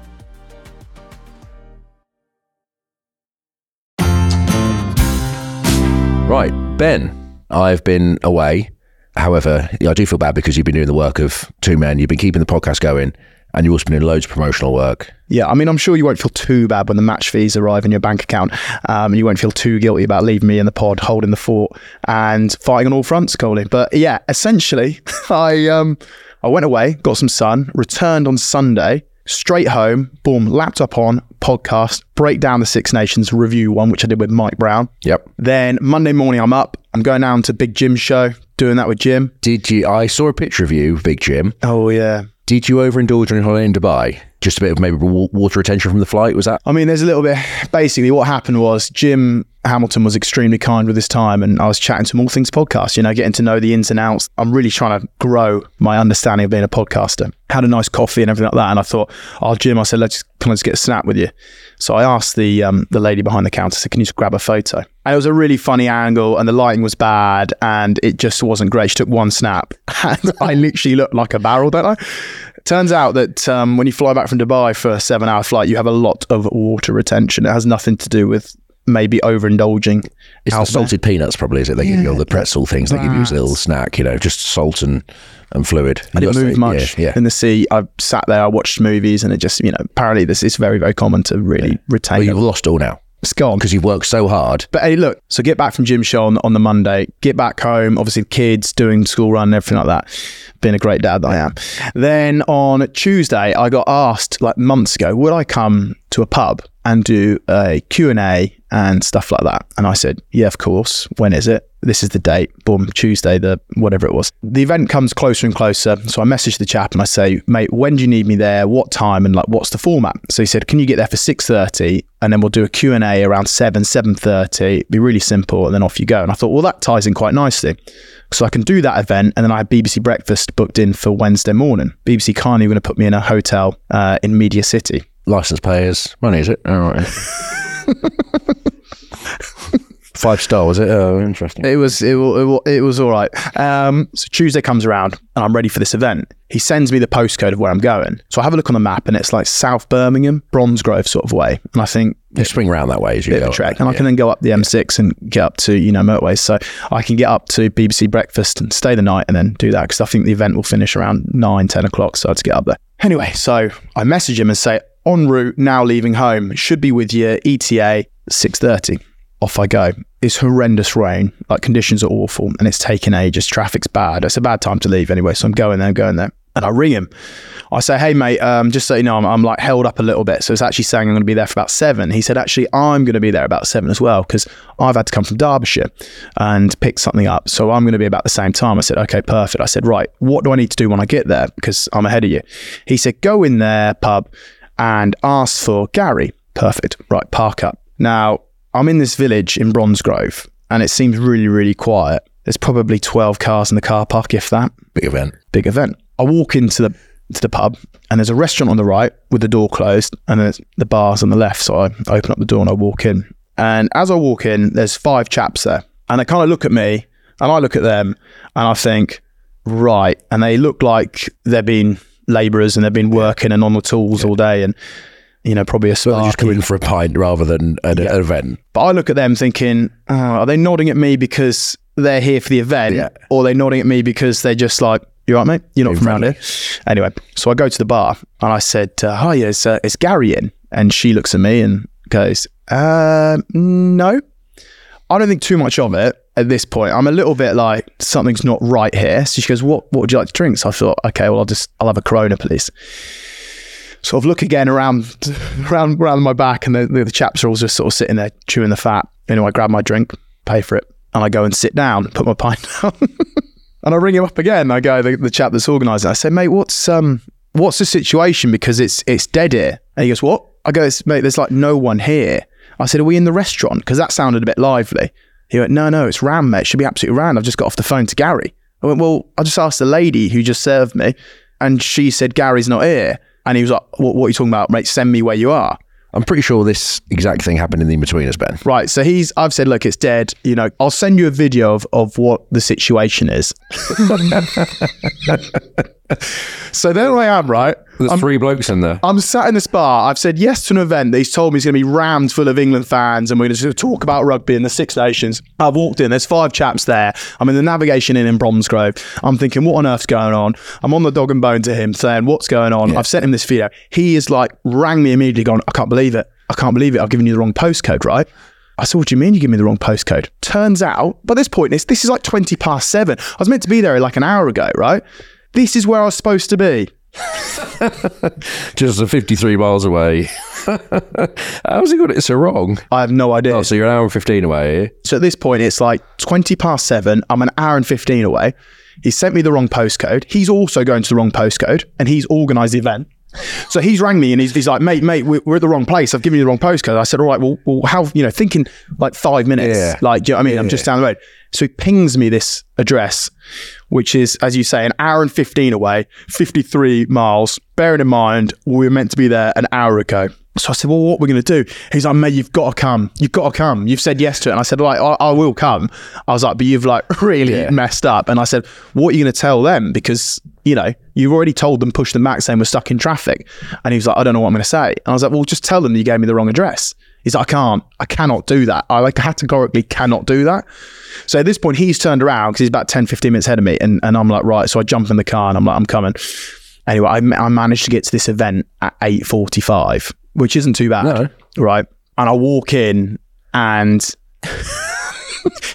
[6.31, 8.69] Right, Ben, I've been away
[9.15, 11.99] However, I do feel bad because you've been doing the work of two men.
[11.99, 13.13] You've been keeping the podcast going,
[13.53, 15.11] and you've also been doing loads of promotional work.
[15.27, 17.83] Yeah, I mean, I'm sure you won't feel too bad when the match fees arrive
[17.83, 18.53] in your bank account.
[18.87, 21.73] Um, you won't feel too guilty about leaving me in the pod, holding the fort,
[22.07, 23.65] and fighting on all fronts, Coley.
[23.65, 25.97] But yeah, essentially, I um,
[26.41, 32.03] I went away, got some sun, returned on Sunday, straight home, boom, laptop on, podcast,
[32.15, 34.87] break down the Six Nations review one, which I did with Mike Brown.
[35.03, 35.29] Yep.
[35.37, 36.77] Then Monday morning, I'm up.
[36.93, 39.31] I'm going down to Big Jim's show, doing that with Jim.
[39.41, 39.87] Did you?
[39.87, 41.53] I saw a picture of you, Big Jim.
[41.63, 42.23] Oh yeah.
[42.45, 44.21] Did you overindulge on your holiday in Dubai?
[44.41, 46.35] Just a bit of maybe water retention from the flight.
[46.35, 46.61] Was that?
[46.65, 47.37] I mean, there's a little bit.
[47.71, 51.77] Basically, what happened was Jim Hamilton was extremely kind with his time, and I was
[51.77, 52.97] chatting to him all things podcast.
[52.97, 54.27] You know, getting to know the ins and outs.
[54.39, 57.31] I'm really trying to grow my understanding of being a podcaster.
[57.51, 59.99] Had a nice coffee and everything like that, and I thought, "Oh, Jim," I said,
[59.99, 61.29] "Let's can I just get a snap with you?"
[61.77, 64.15] So I asked the um, the lady behind the counter, I said, "Can you just
[64.15, 67.53] grab a photo?" And it was a really funny angle, and the lighting was bad,
[67.61, 68.89] and it just wasn't great.
[68.89, 71.95] She took one snap, and I literally looked like a barrel, don't I?
[72.65, 75.69] Turns out that um, when you fly back from Dubai for a seven hour flight,
[75.69, 77.45] you have a lot of water retention.
[77.45, 78.55] It has nothing to do with
[78.87, 80.05] maybe overindulging.
[80.45, 80.65] It's the there.
[80.65, 81.77] salted peanuts, probably, is it?
[81.77, 82.89] They give you all the pretzel things.
[82.89, 85.03] They give you as a little snack, you know, just salt and,
[85.51, 86.01] and fluid.
[86.15, 87.13] I didn't move much Yeah, yeah.
[87.15, 87.67] in the sea.
[87.71, 90.79] I sat there, I watched movies, and it just, you know, apparently this is very,
[90.79, 92.19] very common to really retain.
[92.19, 93.59] Well, you've lost all now It's gone.
[93.59, 94.65] because you've worked so hard.
[94.71, 97.97] But hey, look, so get back from gym show on, the Monday, get back home,
[97.97, 100.07] obviously kids doing school run everything like that.
[100.61, 101.55] Being a great dad that I am.
[101.95, 106.61] Then on Tuesday, I got asked like months ago, would I come to a pub
[106.85, 109.65] and do a Q&A and stuff like that?
[109.77, 111.07] And I said, yeah, of course.
[111.17, 111.67] When is it?
[111.81, 112.51] This is the date.
[112.63, 114.31] Boom, Tuesday, the whatever it was.
[114.43, 115.97] The event comes closer and closer.
[116.07, 118.67] So I message the chap and I say, mate, when do you need me there?
[118.67, 119.25] What time?
[119.25, 120.15] And like, what's the format?
[120.29, 123.23] So he said, can you get there for 6.30 and then we'll do a Q&A
[123.23, 124.87] around 7, 7.30.
[124.89, 126.21] Be really simple and then off you go.
[126.21, 127.75] And I thought, well, that ties in quite nicely.
[128.31, 131.11] So I can do that event and then I had BBC Breakfast booked in for
[131.11, 131.93] Wednesday morning.
[132.05, 135.03] BBC kindly going to put me in a hotel uh, in Media City.
[135.25, 136.59] License payers, money, is it?
[136.65, 137.07] All right.
[140.13, 140.87] Five star, was it?
[140.89, 141.65] Oh, interesting.
[141.65, 143.29] It was it, wa- it, wa- it was all right.
[143.57, 146.31] Um, so Tuesday comes around and I'm ready for this event.
[146.49, 148.19] He sends me the postcode of where I'm going.
[148.29, 151.23] So I have a look on the map and it's like South Birmingham, Bromsgrove sort
[151.25, 151.59] of way.
[151.73, 153.47] And I think You swing round that way as you bit go.
[153.47, 153.79] of a trek.
[153.79, 156.39] And I can then go up the M6 and get up to, you know, motorways.
[156.39, 156.59] So
[156.91, 159.83] I can get up to BBC breakfast and stay the night and then do that
[159.83, 162.17] because I think the event will finish around 9, 10 o'clock.
[162.17, 162.77] So I had to get up there.
[162.99, 167.13] Anyway, so I message him and say, en route, now leaving home, should be with
[167.13, 169.01] you, ETA 6.30.
[169.41, 169.91] Off I go.
[170.21, 171.33] It's horrendous rain.
[171.49, 173.47] Like conditions are awful and it's taking ages.
[173.47, 174.23] Traffic's bad.
[174.23, 175.33] It's a bad time to leave anyway.
[175.33, 176.31] So I'm going there, I'm going there.
[176.53, 177.09] And I ring him.
[177.71, 180.03] I say, hey, mate, um, just so you know, I'm, I'm like held up a
[180.03, 180.43] little bit.
[180.43, 182.11] So it's actually saying I'm going to be there for about seven.
[182.11, 184.45] He said, actually, I'm going to be there about seven as well because
[184.77, 185.89] I've had to come from Derbyshire
[186.37, 187.47] and pick something up.
[187.47, 188.77] So I'm going to be about the same time.
[188.77, 189.61] I said, okay, perfect.
[189.61, 191.47] I said, right, what do I need to do when I get there?
[191.55, 192.41] Because I'm ahead of you.
[192.85, 194.27] He said, go in there, pub,
[194.81, 196.33] and ask for Gary.
[196.55, 196.97] Perfect.
[197.09, 197.79] Right, park up.
[197.99, 198.41] Now,
[198.73, 202.27] I'm in this village in Bromsgrove and it seems really, really quiet.
[202.43, 205.35] There's probably 12 cars in the car park, if that Big event.
[205.51, 205.95] big event.
[206.17, 206.95] I walk into the
[207.33, 207.77] to the pub
[208.09, 211.23] and there's a restaurant on the right with the door closed and there's the bars
[211.23, 211.61] on the left.
[211.61, 213.23] So I open up the door and I walk in.
[213.57, 215.85] And as I walk in, there's five chaps there.
[216.09, 217.05] And they kind of look at me
[217.39, 218.15] and I look at them
[218.55, 219.21] and I think,
[219.65, 220.21] right.
[220.31, 221.99] And they look like they've been
[222.31, 224.73] labourers and they've been working and on the tools all day and
[225.43, 226.35] you know, probably a Well, just sparky.
[226.37, 228.59] coming for a pint rather than an, an event.
[228.73, 232.39] But I look at them thinking, oh, are they nodding at me because they're here
[232.39, 233.09] for the event, Yeah.
[233.31, 235.61] or are they nodding at me because they're just like, "You right, mate?
[235.73, 236.35] You're not from around here."
[236.85, 239.95] Anyway, so I go to the bar and I said, uh, "Hi, is uh, is
[239.95, 244.21] Gary in?" And she looks at me and goes, uh, "No."
[245.09, 246.93] I don't think too much of it at this point.
[246.93, 249.25] I'm a little bit like something's not right here.
[249.25, 249.91] So she goes, "What?
[249.91, 251.97] What would you like to drink?" So I thought, "Okay, well, I'll just I'll have
[251.97, 252.69] a Corona, please."
[254.03, 255.15] sort of look again around
[255.71, 258.15] around around my back and the, the, the chaps are all just sort of sitting
[258.15, 259.07] there chewing the fat.
[259.29, 260.13] Anyway, I grab my drink,
[260.45, 262.93] pay for it, and I go and sit down, put my pint down.
[263.83, 264.71] and I ring him up again.
[264.71, 266.09] I go, the, the chap that's organising.
[266.09, 267.21] I say, mate, what's um
[267.53, 268.51] what's the situation?
[268.51, 269.79] Because it's it's dead here.
[269.95, 270.45] And he goes, What?
[270.65, 272.45] I go, mate, there's like no one here.
[272.79, 273.79] I said, Are we in the restaurant?
[273.79, 275.11] Because that sounded a bit lively.
[275.51, 276.61] He went, No, no, it's Ram, mate.
[276.61, 277.37] It should be absolutely Ram.
[277.37, 278.53] I've just got off the phone to Gary.
[278.81, 281.13] I went, Well, I just asked the lady who just served me,
[281.59, 283.19] and she said Gary's not here.
[283.45, 284.87] And he was like, What, what are you talking about, mate?
[284.87, 285.77] Send me where you are.
[286.13, 288.57] I'm pretty sure this exact thing happened in the in-betweeners, Ben.
[288.65, 288.89] Right.
[288.89, 290.33] So he's, I've said, look, it's dead.
[290.43, 293.53] You know, I'll send you a video of, of what the situation is.
[296.71, 297.75] So there I am, right?
[297.99, 298.99] There's three blokes in there.
[299.03, 300.09] I'm sat in this bar.
[300.09, 302.31] I've said yes to an event that he's told me is going to be rammed
[302.31, 305.41] full of England fans, and we're going to talk about rugby and the Six Nations.
[305.59, 306.09] I've walked in.
[306.09, 307.13] There's five chaps there.
[307.39, 308.95] I'm in the navigation inn in Bromsgrove.
[309.23, 310.55] I'm thinking, what on earth's going on?
[310.81, 312.97] I'm on the dog and bone to him, saying, what's going on?
[312.97, 313.69] I've sent him this video.
[313.89, 316.27] He is like, rang me immediately, going, I can't believe it.
[316.49, 317.01] I can't believe it.
[317.01, 318.27] I've given you the wrong postcode, right?
[318.77, 320.29] I said, what do you mean you give me the wrong postcode?
[320.41, 323.19] Turns out, by this point, this, this is like 20 past seven.
[323.19, 325.03] I was meant to be there like an hour ago, right?
[325.53, 326.89] This is where I was supposed to be.
[328.75, 330.29] Just 53 miles away.
[331.65, 332.77] How's he got it so wrong?
[332.91, 333.55] I have no idea.
[333.55, 334.85] Oh, so you're an hour and 15 away.
[334.85, 334.87] eh?
[335.05, 337.23] So at this point, it's like 20 past seven.
[337.29, 338.53] I'm an hour and 15 away.
[339.03, 340.31] He sent me the wrong postcode.
[340.31, 343.07] He's also going to the wrong postcode and he's organised the event.
[343.69, 345.85] So he's rang me and he's, he's like, mate, mate, we're, we're at the wrong
[345.85, 346.13] place.
[346.13, 346.97] I've given you the wrong postcode.
[346.97, 348.65] I said, all right, well, well how, you know, thinking
[348.97, 349.97] like five minutes, Yeah.
[350.01, 350.59] like, do you know what I mean?
[350.59, 351.17] I'm just down the road.
[351.53, 353.29] So he pings me this address,
[353.89, 357.59] which is, as you say, an hour and 15 away, 53 miles.
[357.75, 360.29] Bearing in mind, we were meant to be there an hour ago.
[360.57, 361.73] So I said, well, what are we going to do?
[361.93, 363.09] He's like, mate, you've got to come.
[363.17, 363.87] You've got to come.
[363.87, 364.51] You've said yes to it.
[364.51, 365.89] And I said, like, I, I will come.
[366.27, 368.27] I was like, but you've like really messed up.
[368.27, 369.93] And I said, what are you going to tell them?
[369.93, 373.47] Because, you know, you've already told them, push them back saying we're stuck in traffic.
[373.85, 374.89] And he was like, I don't know what I'm going to say.
[374.89, 376.95] And I was like, well, just tell them you gave me the wrong address.
[377.23, 378.85] He's like, I can't, I cannot do that.
[378.89, 380.65] I like categorically cannot do that.
[381.27, 383.63] So at this point, he's turned around because he's about 10, 15 minutes ahead of
[383.65, 383.77] me.
[383.79, 384.69] And, and I'm like, right.
[384.69, 386.13] So I jump in the car and I'm like, I'm coming.
[386.87, 391.05] Anyway, I, I managed to get to this event at 8.45, which isn't too bad.
[391.05, 391.29] No.
[391.57, 391.85] Right.
[392.17, 393.19] And I walk in
[393.53, 394.07] and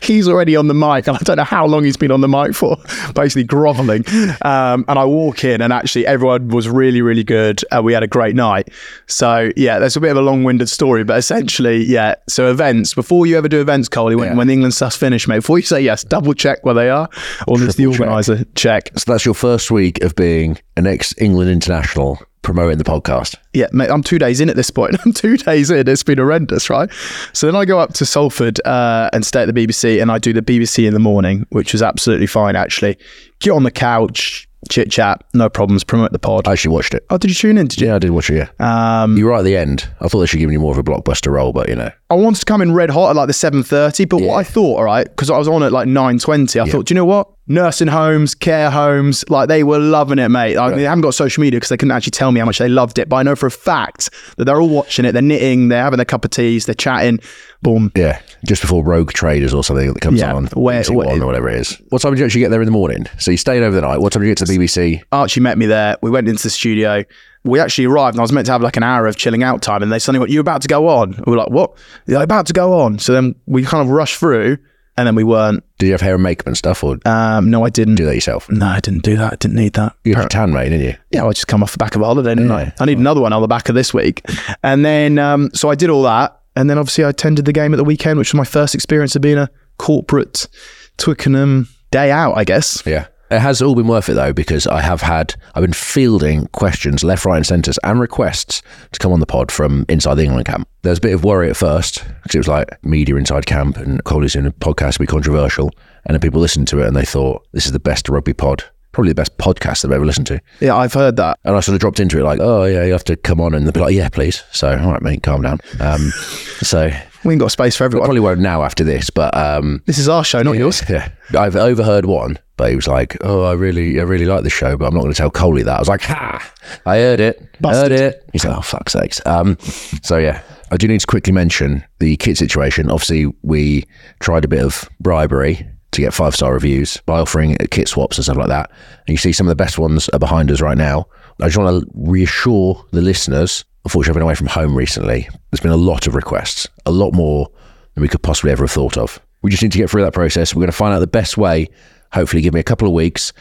[0.02, 2.28] he's already on the mic and I don't know how long he's been on the
[2.28, 2.76] mic for,
[3.14, 4.04] basically groveling.
[4.42, 7.62] Um, and I walk in and actually everyone was really, really good.
[7.70, 8.68] Uh, we had a great night.
[9.06, 12.14] So yeah, that's a bit of a long-winded story, but essentially, yeah.
[12.28, 15.38] So events, before you ever do events, Coley, when, when the England stuff's finished, mate,
[15.38, 17.08] before you say yes, double check where they are
[17.46, 18.00] or does the Triple check.
[18.00, 18.90] organizer check?
[18.96, 23.34] So that's your first week of being an ex England international promoting the podcast.
[23.54, 24.96] Yeah, mate, I'm two days in at this point.
[25.04, 25.88] I'm two days in.
[25.88, 26.88] It's been horrendous, right?
[27.32, 30.18] So then I go up to Salford uh, and stay at the BBC, and I
[30.18, 32.96] do the BBC in the morning, which was absolutely fine, actually.
[33.40, 36.46] Get on the couch, chit chat, no problems, promote the pod.
[36.46, 37.04] I actually watched it.
[37.10, 37.66] Oh, did you tune in?
[37.66, 37.88] Did you?
[37.88, 39.02] Yeah, I did watch it, yeah.
[39.02, 39.88] Um, you were right at the end.
[40.00, 41.90] I thought they should give you more of a blockbuster role, but you know.
[42.08, 44.76] I wanted to come in red hot at like the 7.30, but what I thought,
[44.78, 47.28] all right, because I was on at like 9.20, I thought, do you know what?
[47.48, 50.56] Nursing homes, care homes, like they were loving it, mate.
[50.56, 52.68] Like, They haven't got social media because they couldn't actually tell me how much they
[52.68, 55.12] loved it, but I know for a fact that they're all watching it.
[55.12, 57.18] They're knitting, they're having their cup of teas, they're chatting.
[57.62, 57.90] Boom.
[57.96, 61.48] Yeah, just before Rogue Traders or something that comes Yeah, on, where- where- or whatever
[61.48, 61.80] it is.
[61.88, 63.06] What time did you actually get there in the morning?
[63.18, 63.98] So you stayed over the night.
[64.00, 65.02] What time did you get to the BBC?
[65.10, 65.96] Archie met me there.
[66.02, 67.02] We went into the studio.
[67.46, 69.62] We actually arrived and I was meant to have like an hour of chilling out
[69.62, 69.82] time.
[69.82, 71.12] And they suddenly went, You're about to go on.
[71.26, 71.76] We were like, What?
[72.06, 72.98] They're like, about to go on.
[72.98, 74.58] So then we kind of rushed through
[74.98, 75.62] and then we weren't.
[75.78, 77.96] Did you have hair and makeup and stuff, or Um, no, I didn't.
[77.96, 78.48] do that yourself?
[78.50, 79.32] No, I didn't do that.
[79.34, 79.94] I didn't need that.
[80.04, 80.94] You got your tan, mate, didn't you?
[81.10, 82.72] Yeah, I just come off the back of a holiday, didn't I?
[82.80, 84.22] I need another one on the back of this week.
[84.62, 86.40] And then, um, so I did all that.
[86.56, 89.14] And then obviously I attended the game at the weekend, which was my first experience
[89.14, 90.48] of being a corporate
[90.96, 92.82] Twickenham day out, I guess.
[92.86, 93.06] Yeah.
[93.30, 97.02] It has all been worth it though, because I have had, I've been fielding questions
[97.02, 98.62] left, right, and centres and requests
[98.92, 100.68] to come on the pod from inside the England camp.
[100.82, 103.78] There was a bit of worry at first because it was like media inside camp
[103.78, 105.70] and Coley's doing a podcast would be controversial.
[106.04, 108.62] And then people listened to it and they thought, this is the best rugby pod,
[108.92, 110.40] probably the best podcast they've ever listened to.
[110.60, 111.40] Yeah, I've heard that.
[111.44, 113.54] And I sort of dropped into it like, oh, yeah, you have to come on.
[113.54, 114.44] And they'll be like, yeah, please.
[114.52, 115.58] So, all right, mate, calm down.
[115.80, 116.10] Um,
[116.62, 116.92] so,
[117.24, 118.06] We ain't got space for I everyone.
[118.06, 120.84] probably won't now after this, but um, This is our show, not yours.
[120.88, 124.50] yeah, I've overheard one, but he was like, "Oh, I really, I really like the
[124.50, 126.52] show, but I'm not going to tell Coley that." I was like, "Ha!
[126.86, 127.92] I heard it, Busted.
[127.92, 129.56] heard it." He's like, "Oh, fuck sakes." Um,
[130.02, 132.90] so yeah, I do need to quickly mention the kit situation.
[132.90, 133.84] Obviously, we
[134.20, 138.24] tried a bit of bribery to get five star reviews by offering kit swaps and
[138.24, 138.70] stuff like that.
[139.06, 141.06] And you see some of the best ones are behind us right now.
[141.40, 143.64] I just want to reassure the listeners.
[143.84, 145.28] Unfortunately, I've been away from home recently.
[145.50, 147.48] There's been a lot of requests, a lot more
[147.94, 149.20] than we could possibly ever have thought of.
[149.42, 150.54] We just need to get through that process.
[150.54, 151.68] We're going to find out the best way.
[152.12, 153.32] Hopefully, give me a couple of weeks.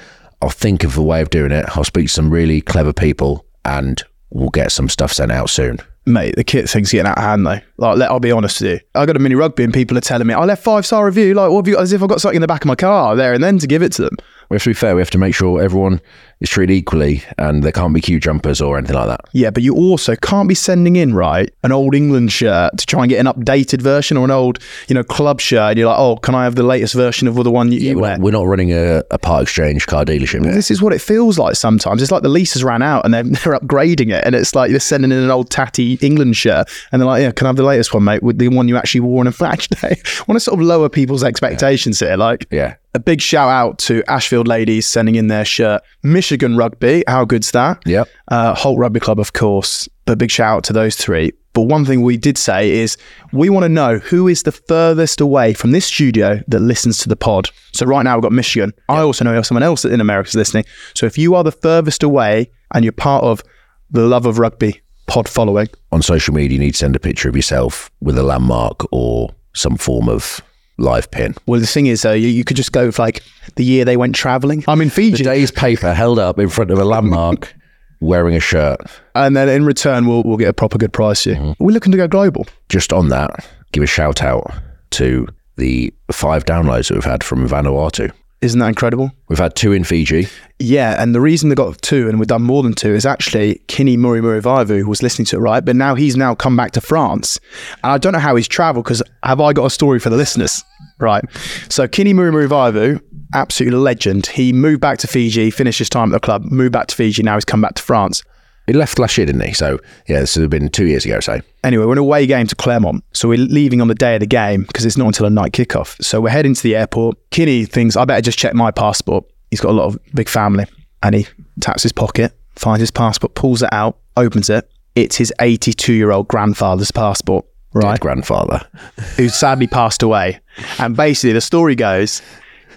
[0.41, 1.65] I'll think of a way of doing it.
[1.75, 5.79] I'll speak to some really clever people and we'll get some stuff sent out soon.
[6.05, 7.59] Mate, the kit thing's getting out of hand though.
[7.77, 8.79] Like, let, I'll be honest with you.
[8.95, 11.33] I got a mini rugby and people are telling me, I left five star review.
[11.33, 11.83] Like, what have you got?
[11.83, 13.67] As if I've got something in the back of my car there and then to
[13.67, 14.15] give it to them.
[14.49, 14.95] We have to be fair.
[14.95, 15.99] We have to make sure everyone
[16.39, 19.21] is treated equally and there can't be queue jumpers or anything like that.
[19.33, 23.01] Yeah, but you also can't be sending in, right, an old England shirt to try
[23.01, 25.71] and get an updated version or an old, you know, club shirt.
[25.71, 27.95] And you're like, oh, can I have the latest version of the one you, you
[27.95, 28.11] We're wear?
[28.17, 30.43] not, we're not running a, a part exchange car dealership.
[30.43, 30.53] here.
[30.53, 32.03] This is what it feels like sometimes.
[32.03, 34.23] It's like the lease has ran out and they're, they're upgrading it.
[34.25, 36.69] And it's like they're sending in an old tatty England shirt.
[36.91, 38.77] And they're like, yeah, can I have the latest one, mate, with the one you
[38.77, 39.99] actually wore on a match day?
[40.05, 42.15] I want to sort of lower people's expectations here.
[42.17, 42.75] Like, Yeah.
[42.93, 45.81] A big shout out to Ashfield ladies sending in their shirt.
[46.01, 47.81] Michigan Rugby, how good's that?
[47.85, 48.07] Yep.
[48.29, 49.89] Uh, Holt Rugby Club, of course.
[50.05, 51.33] But big shout out to those three.
[51.51, 52.97] But one thing we did say is
[53.33, 57.09] we want to know who is the furthest away from this studio that listens to
[57.09, 57.49] the pod.
[57.73, 58.71] So right now we've got Michigan.
[58.87, 60.65] I also know someone else in America is listening.
[60.95, 63.41] So if you are the furthest away and you're part of
[63.89, 67.29] the Love of Rugby pod following, On social media, you need to send a picture
[67.29, 70.41] of yourself with a landmark or some form of
[70.77, 71.33] live pin.
[71.47, 73.23] well, the thing is, uh, you, you could just go with like
[73.55, 74.63] the year they went traveling.
[74.67, 75.23] I'm in The Fiji.
[75.23, 77.53] day's paper held up in front of a landmark
[78.01, 78.81] wearing a shirt.
[79.15, 81.35] and then in return, we'll, we'll get a proper good price you.
[81.35, 81.63] Mm-hmm.
[81.63, 82.45] We're looking to go global.
[82.67, 84.51] Just on that, give a shout out
[84.91, 88.11] to the five downloads that we've had from Vanuatu.
[88.41, 89.11] Isn't that incredible?
[89.27, 90.27] We've had two in Fiji.
[90.59, 93.61] Yeah, and the reason they got two and we've done more than two is actually
[93.67, 95.63] Kini Murimurivalu who was listening to it, right?
[95.65, 97.39] But now he's now come back to France.
[97.83, 100.17] And I don't know how he's travelled because have I got a story for the
[100.17, 100.63] listeners?
[100.99, 101.23] Right.
[101.69, 103.01] So Kini Murimurivalu,
[103.33, 104.27] absolute legend.
[104.27, 107.23] He moved back to Fiji, finished his time at the club, moved back to Fiji,
[107.23, 108.23] now he's come back to France.
[108.67, 109.53] He left last year, didn't he?
[109.53, 111.39] So, yeah, this would have been two years ago, so.
[111.63, 113.03] Anyway, we're in a away game to Clermont.
[113.13, 115.51] So we're leaving on the day of the game because it's not until a night
[115.51, 116.01] kickoff.
[116.03, 117.17] So we're heading to the airport.
[117.29, 119.25] Kini thinks, I better just check my passport.
[119.51, 120.65] He's got a lot of big family.
[121.03, 121.27] And he
[121.59, 124.69] taps his pocket, finds his passport, pulls it out, opens it.
[124.95, 127.93] It's his 82 year old grandfather's passport, right?
[127.93, 128.65] Dead grandfather.
[129.17, 130.39] Who sadly passed away.
[130.79, 132.21] And basically, the story goes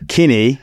[0.08, 0.60] Kini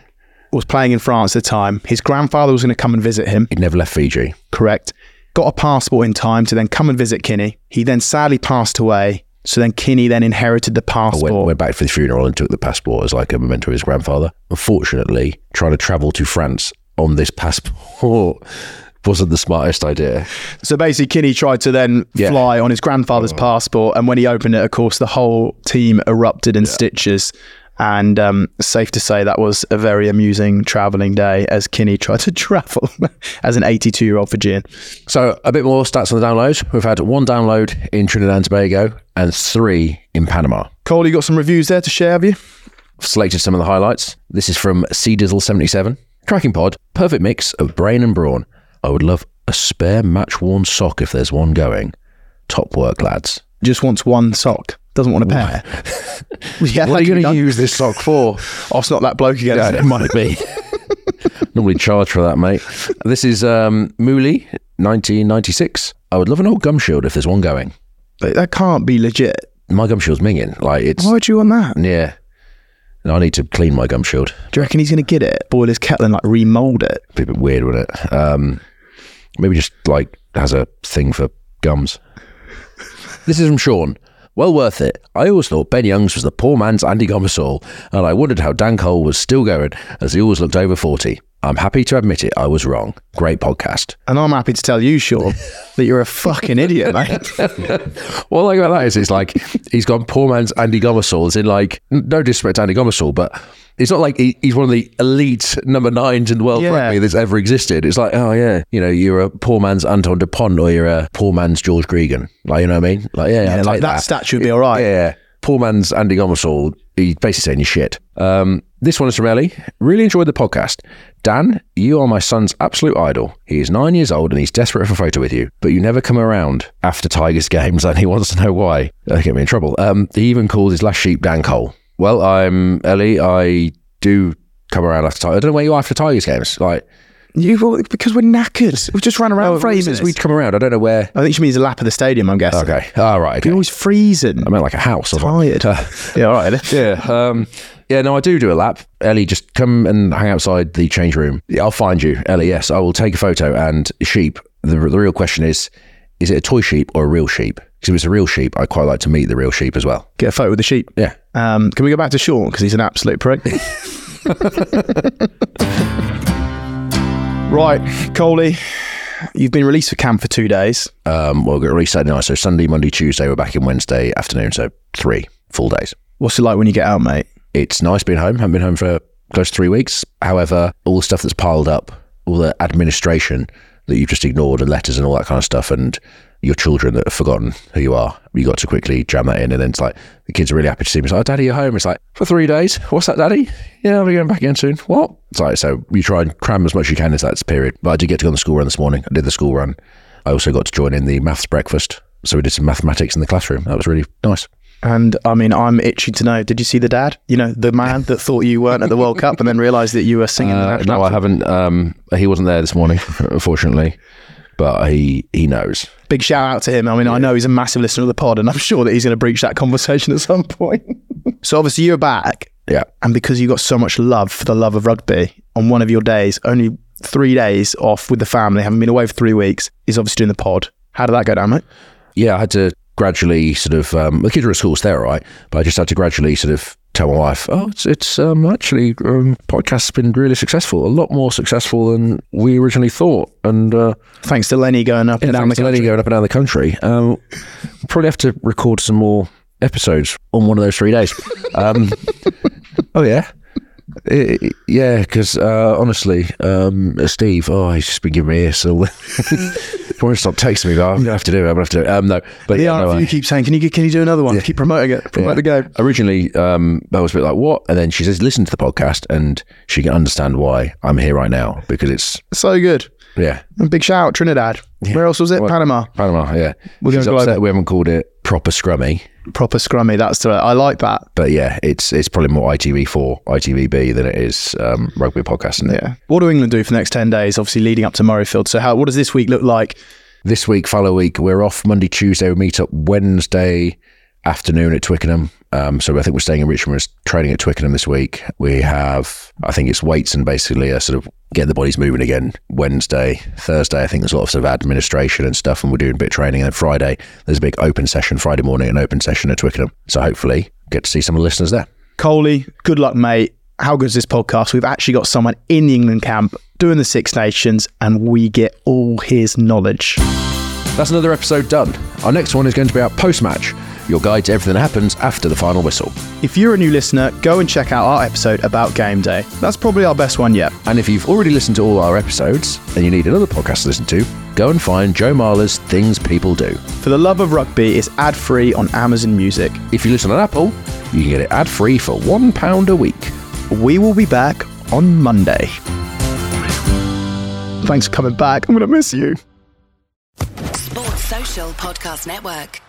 [0.51, 1.81] was playing in France at the time.
[1.85, 4.33] His grandfather was going to come and visit him He'd never left Fiji.
[4.51, 4.93] correct.
[5.35, 7.57] Got a passport in time to then come and visit Kini.
[7.69, 9.23] He then sadly passed away.
[9.43, 11.31] So then Kini then inherited the passport.
[11.31, 13.73] went, went back for the funeral and took the passport as like a memento of
[13.73, 14.31] his grandfather.
[14.49, 18.41] Unfortunately, trying to travel to France on this passport
[19.05, 20.25] wasn't the smartest idea.
[20.63, 22.31] So basically, Kini tried to then Yeah.
[22.31, 23.37] fly on his grandfather's oh.
[23.37, 27.31] passport, and when he opened it, of course, the whole team erupted in stitches.
[27.77, 32.21] And um, safe to say that was a very amusing travelling day as Kini tried
[32.21, 32.89] to travel
[33.43, 34.63] as an 82 year old Fijian.
[35.07, 36.71] So, a bit more stats on the downloads.
[36.71, 40.69] We've had one download in Trinidad and Tobago and three in Panama.
[40.85, 42.35] Cole, you got some reviews there to share, have you?
[42.99, 44.15] I've selected some of the highlights.
[44.29, 45.97] This is from CDizzle77.
[46.27, 48.45] Tracking pod, perfect mix of brain and brawn.
[48.83, 51.93] I would love a spare match worn sock if there's one going.
[52.47, 53.41] Top work, lads.
[53.63, 55.63] Just wants one sock, doesn't want a pair.
[56.61, 58.37] yeah, What are you going to use this sock for?
[58.73, 59.57] Oh, it's not that bloke again.
[59.57, 59.75] Yeah, it?
[59.75, 60.37] it might be.
[61.55, 62.61] Normally charge for that, mate.
[63.05, 65.93] This is um, Mooley, 1996.
[66.11, 67.73] I would love an old gum shield if there's one going.
[68.21, 69.35] That can't be legit.
[69.69, 70.59] My gum shield's minging.
[70.61, 71.77] Like it's Why would you want that?
[71.77, 72.13] yeah.
[73.03, 74.33] And I need to clean my gum shield.
[74.51, 77.03] Do you reckon he's going to get it, boil his kettle, and like remold it?
[77.15, 78.13] Be a bit weird, wouldn't it?
[78.13, 78.59] Um,
[79.37, 81.29] maybe just like has a thing for
[81.61, 81.99] gums.
[83.27, 83.97] This is from Sean.
[84.37, 85.01] Well worth it.
[85.15, 88.51] I always thought Ben Youngs was the poor man's Andy Gomarsall, and I wondered how
[88.51, 89.69] Dan Cole was still going,
[90.01, 91.21] as he always looked over 40.
[91.41, 92.95] I'm happy to admit it, I was wrong.
[93.15, 93.95] Great podcast.
[94.07, 95.33] And I'm happy to tell you, Sean,
[95.77, 97.31] that you're a fucking idiot, mate.
[98.29, 99.37] What I like about that is it's like
[99.71, 103.41] he's gone poor man's Andy Gomarsall, as in like no disrespect to Andy Gomarsall, but
[103.77, 106.69] it's not like he, he's one of the elite number nines in the world Yeah.
[106.69, 107.85] rugby that's ever existed.
[107.85, 111.07] It's like, oh yeah, you know, you're a poor man's Antoine Dupont or you're a
[111.13, 112.27] poor man's George Gregan.
[112.45, 113.07] Like you know what I mean?
[113.13, 114.79] Like yeah, Yeah, like take that statue would be all right.
[114.81, 115.15] Yeah, yeah.
[115.41, 116.73] Poor man's Andy Gomarsall.
[116.95, 117.99] He's basically saying you're shit.
[118.17, 119.51] Um, this one is from Ellie.
[119.79, 120.79] Really enjoyed the podcast.
[121.23, 123.35] Dan, you are my son's absolute idol.
[123.45, 125.81] He is nine years old and he's desperate for a photo with you, but you
[125.81, 128.91] never come around after Tigers games and he wants to know why.
[129.05, 129.75] That'll get me in trouble.
[129.77, 131.75] Um, he even calls his last sheep Dan Cole.
[131.97, 133.19] Well, I'm Ellie.
[133.19, 134.33] I do
[134.71, 135.37] come around after Tigers.
[135.37, 136.59] I don't know where you are after Tigers games.
[136.59, 136.87] Like,
[137.33, 138.93] You because we're knackered.
[138.93, 141.09] We've just ran around for eight since we'd come around, I don't know where.
[141.15, 142.29] I think she means a lap of the stadium.
[142.29, 142.69] I'm guessing.
[142.69, 142.89] Okay.
[142.97, 143.37] All right.
[143.37, 143.49] Okay.
[143.49, 144.45] You're always freezing.
[144.45, 145.13] I meant like a house.
[145.13, 145.87] I like, tired.
[146.15, 146.71] yeah, all right.
[146.73, 147.01] Yeah.
[147.07, 147.47] Um,
[147.89, 148.79] yeah, no, I do do a lap.
[149.01, 151.41] Ellie, just come and hang outside the change room.
[151.47, 152.21] Yeah, I'll find you.
[152.25, 153.53] Ellie, yes, I will take a photo.
[153.53, 155.69] And sheep, the, the real question is,
[156.19, 157.59] is it a toy sheep or a real sheep?
[157.79, 159.85] Because if it's a real sheep, I'd quite like to meet the real sheep as
[159.85, 160.09] well.
[160.17, 160.89] Get a photo with the sheep.
[160.97, 161.13] Yeah.
[161.35, 163.43] Um, can we go back to Sean because he's an absolute prick?
[167.51, 167.81] right,
[168.15, 168.55] Coley,
[169.35, 170.89] you've been released for camp for two days.
[171.05, 172.23] Um, we'll get released Saturday night.
[172.23, 174.53] So Sunday, Monday, Tuesday, we're back in Wednesday afternoon.
[174.53, 175.93] So three full days.
[176.19, 177.27] What's it like when you get out, mate?
[177.53, 178.37] It's nice being home.
[178.37, 178.99] haven't been home for
[179.33, 180.05] close to three weeks.
[180.21, 181.91] However, all the stuff that's piled up,
[182.25, 183.47] all the administration
[183.87, 185.99] that you've just ignored and letters and all that kind of stuff and
[186.45, 189.51] your children that have forgotten who you are, you got to quickly jam that in.
[189.51, 189.95] And then it's like,
[190.27, 191.05] the kids are really happy to see me.
[191.05, 191.75] It's like, oh, daddy, you're home.
[191.75, 192.77] It's like, for three days?
[192.91, 193.49] What's that, daddy?
[193.83, 194.77] Yeah, I'll be going back again soon.
[194.87, 195.11] What?
[195.31, 197.75] It's like, so you try and cram as much as you can into that period.
[197.81, 199.03] But I did get to go on the school run this morning.
[199.09, 199.75] I did the school run.
[200.25, 202.01] I also got to join in the maths breakfast.
[202.23, 203.63] So we did some mathematics in the classroom.
[203.63, 204.47] That was really nice.
[204.83, 206.43] And I mean, I'm itching to know.
[206.43, 207.17] Did you see the dad?
[207.27, 209.95] You know, the man that thought you weren't at the World Cup and then realised
[209.95, 210.53] that you were singing.
[210.53, 211.45] the Uh, no, I haven't.
[211.47, 213.97] Um, he wasn't there this morning, unfortunately,
[214.57, 215.87] but he he knows.
[216.09, 216.87] Big shout out to him.
[216.87, 218.93] I mean, I know he's a massive listener of the pod, and I'm sure that
[218.93, 220.83] he's going to breach that conversation at some point.
[221.41, 222.83] so obviously, you're back, Yeah.
[223.01, 225.89] and because you got so much love for the love of rugby on one of
[225.89, 229.69] your days, only three days off with the family, having been away for three weeks,
[229.87, 230.69] is obviously doing the pod.
[230.91, 231.63] How did that go down, mate?
[232.15, 233.93] yeah, I had to gradually sort of.
[233.93, 235.95] Um, the kids are at school, so they're all right, but I just had to
[235.95, 240.35] gradually sort of tell my wife, "Oh, it's it's um, actually um, podcast's been really
[240.35, 243.93] successful, a lot more successful than we originally thought." And uh,
[244.23, 245.85] Thanks to Lenny going up and down the to Lenny country.
[245.87, 247.17] going up and down the country, um,
[247.89, 249.27] probably have to record some more
[249.61, 251.13] episodes on one of those three days.
[251.53, 251.91] Um,
[252.95, 253.29] oh yeah.
[254.67, 258.59] Yeah, because uh, honestly, um, Steve, oh, he's just been giving me this.
[258.59, 258.73] So
[260.01, 260.75] won't stop texting me.
[260.75, 261.49] But I'm gonna have to do it.
[261.49, 261.87] I'm gonna have to do it.
[261.89, 264.01] Um, no, but The yeah, no, RFU I- keep saying, "Can you can you do
[264.01, 264.39] another one?
[264.41, 265.03] Keep promoting it.
[265.11, 265.35] Promote yeah.
[265.35, 268.43] the game." Originally, um, I was a bit like, "What?" And then she says, "Listen
[268.45, 272.59] to the podcast, and she can understand why I'm here right now because it's So
[272.59, 272.87] good.
[273.17, 274.59] yeah, And big shout out Trinidad.
[274.93, 275.41] Where else was it?
[275.41, 275.85] Well- Panama.
[275.95, 276.33] Panama.
[276.33, 279.01] Yeah, We're gonna She's upset over- we haven't called it proper scrummy,
[279.33, 279.97] Proper scrummy.
[279.97, 280.29] That's the.
[280.29, 281.07] I like that.
[281.15, 285.71] but yeah, it's it's probably more ITV4, ITVB than it is um, rugby podcasting.
[285.73, 285.95] Yeah.
[286.07, 287.37] What do England do for the next ten days?
[287.37, 288.47] Obviously, leading up to Murrayfield.
[288.47, 288.75] So, how?
[288.75, 289.77] What does this week look like?
[290.23, 292.29] This week, follow week, we're off Monday, Tuesday.
[292.29, 293.77] We meet up Wednesday
[294.25, 295.29] afternoon at Twickenham.
[295.51, 296.75] Um, so I think we're staying in Richmond.
[296.81, 298.23] We're training at Twickenham this week.
[298.39, 302.01] We have, I think it's weights and basically a sort of get the bodies moving
[302.01, 302.33] again.
[302.49, 305.77] Wednesday, Thursday, I think there's a lot of sort of administration and stuff, and we're
[305.77, 306.41] doing a bit of training.
[306.41, 308.17] And then Friday, there's a big open session.
[308.17, 309.71] Friday morning, an open session at Twickenham.
[309.87, 311.67] So hopefully, get to see some of the listeners there.
[311.97, 313.35] Coley, good luck, mate.
[313.59, 314.53] How good is this podcast?
[314.53, 318.59] We've actually got someone in the England camp doing the Six Nations, and we get
[318.65, 319.95] all his knowledge.
[320.75, 321.73] That's another episode done.
[322.03, 323.53] Our next one is going to be our post match,
[323.87, 325.91] your guide to everything that happens after the final whistle.
[326.21, 329.23] If you're a new listener, go and check out our episode about game day.
[329.39, 330.51] That's probably our best one yet.
[330.65, 333.69] And if you've already listened to all our episodes and you need another podcast to
[333.69, 334.05] listen to,
[334.35, 336.53] go and find Joe Marler's Things People Do.
[336.55, 339.51] For the Love of Rugby is ad free on Amazon Music.
[339.71, 340.45] If you listen on Apple,
[340.93, 342.95] you can get it ad free for £1 a week.
[343.51, 345.49] We will be back on Monday.
[347.65, 348.47] Thanks for coming back.
[348.47, 349.15] I'm going to miss you.
[350.53, 352.61] Sports Social Podcast Network.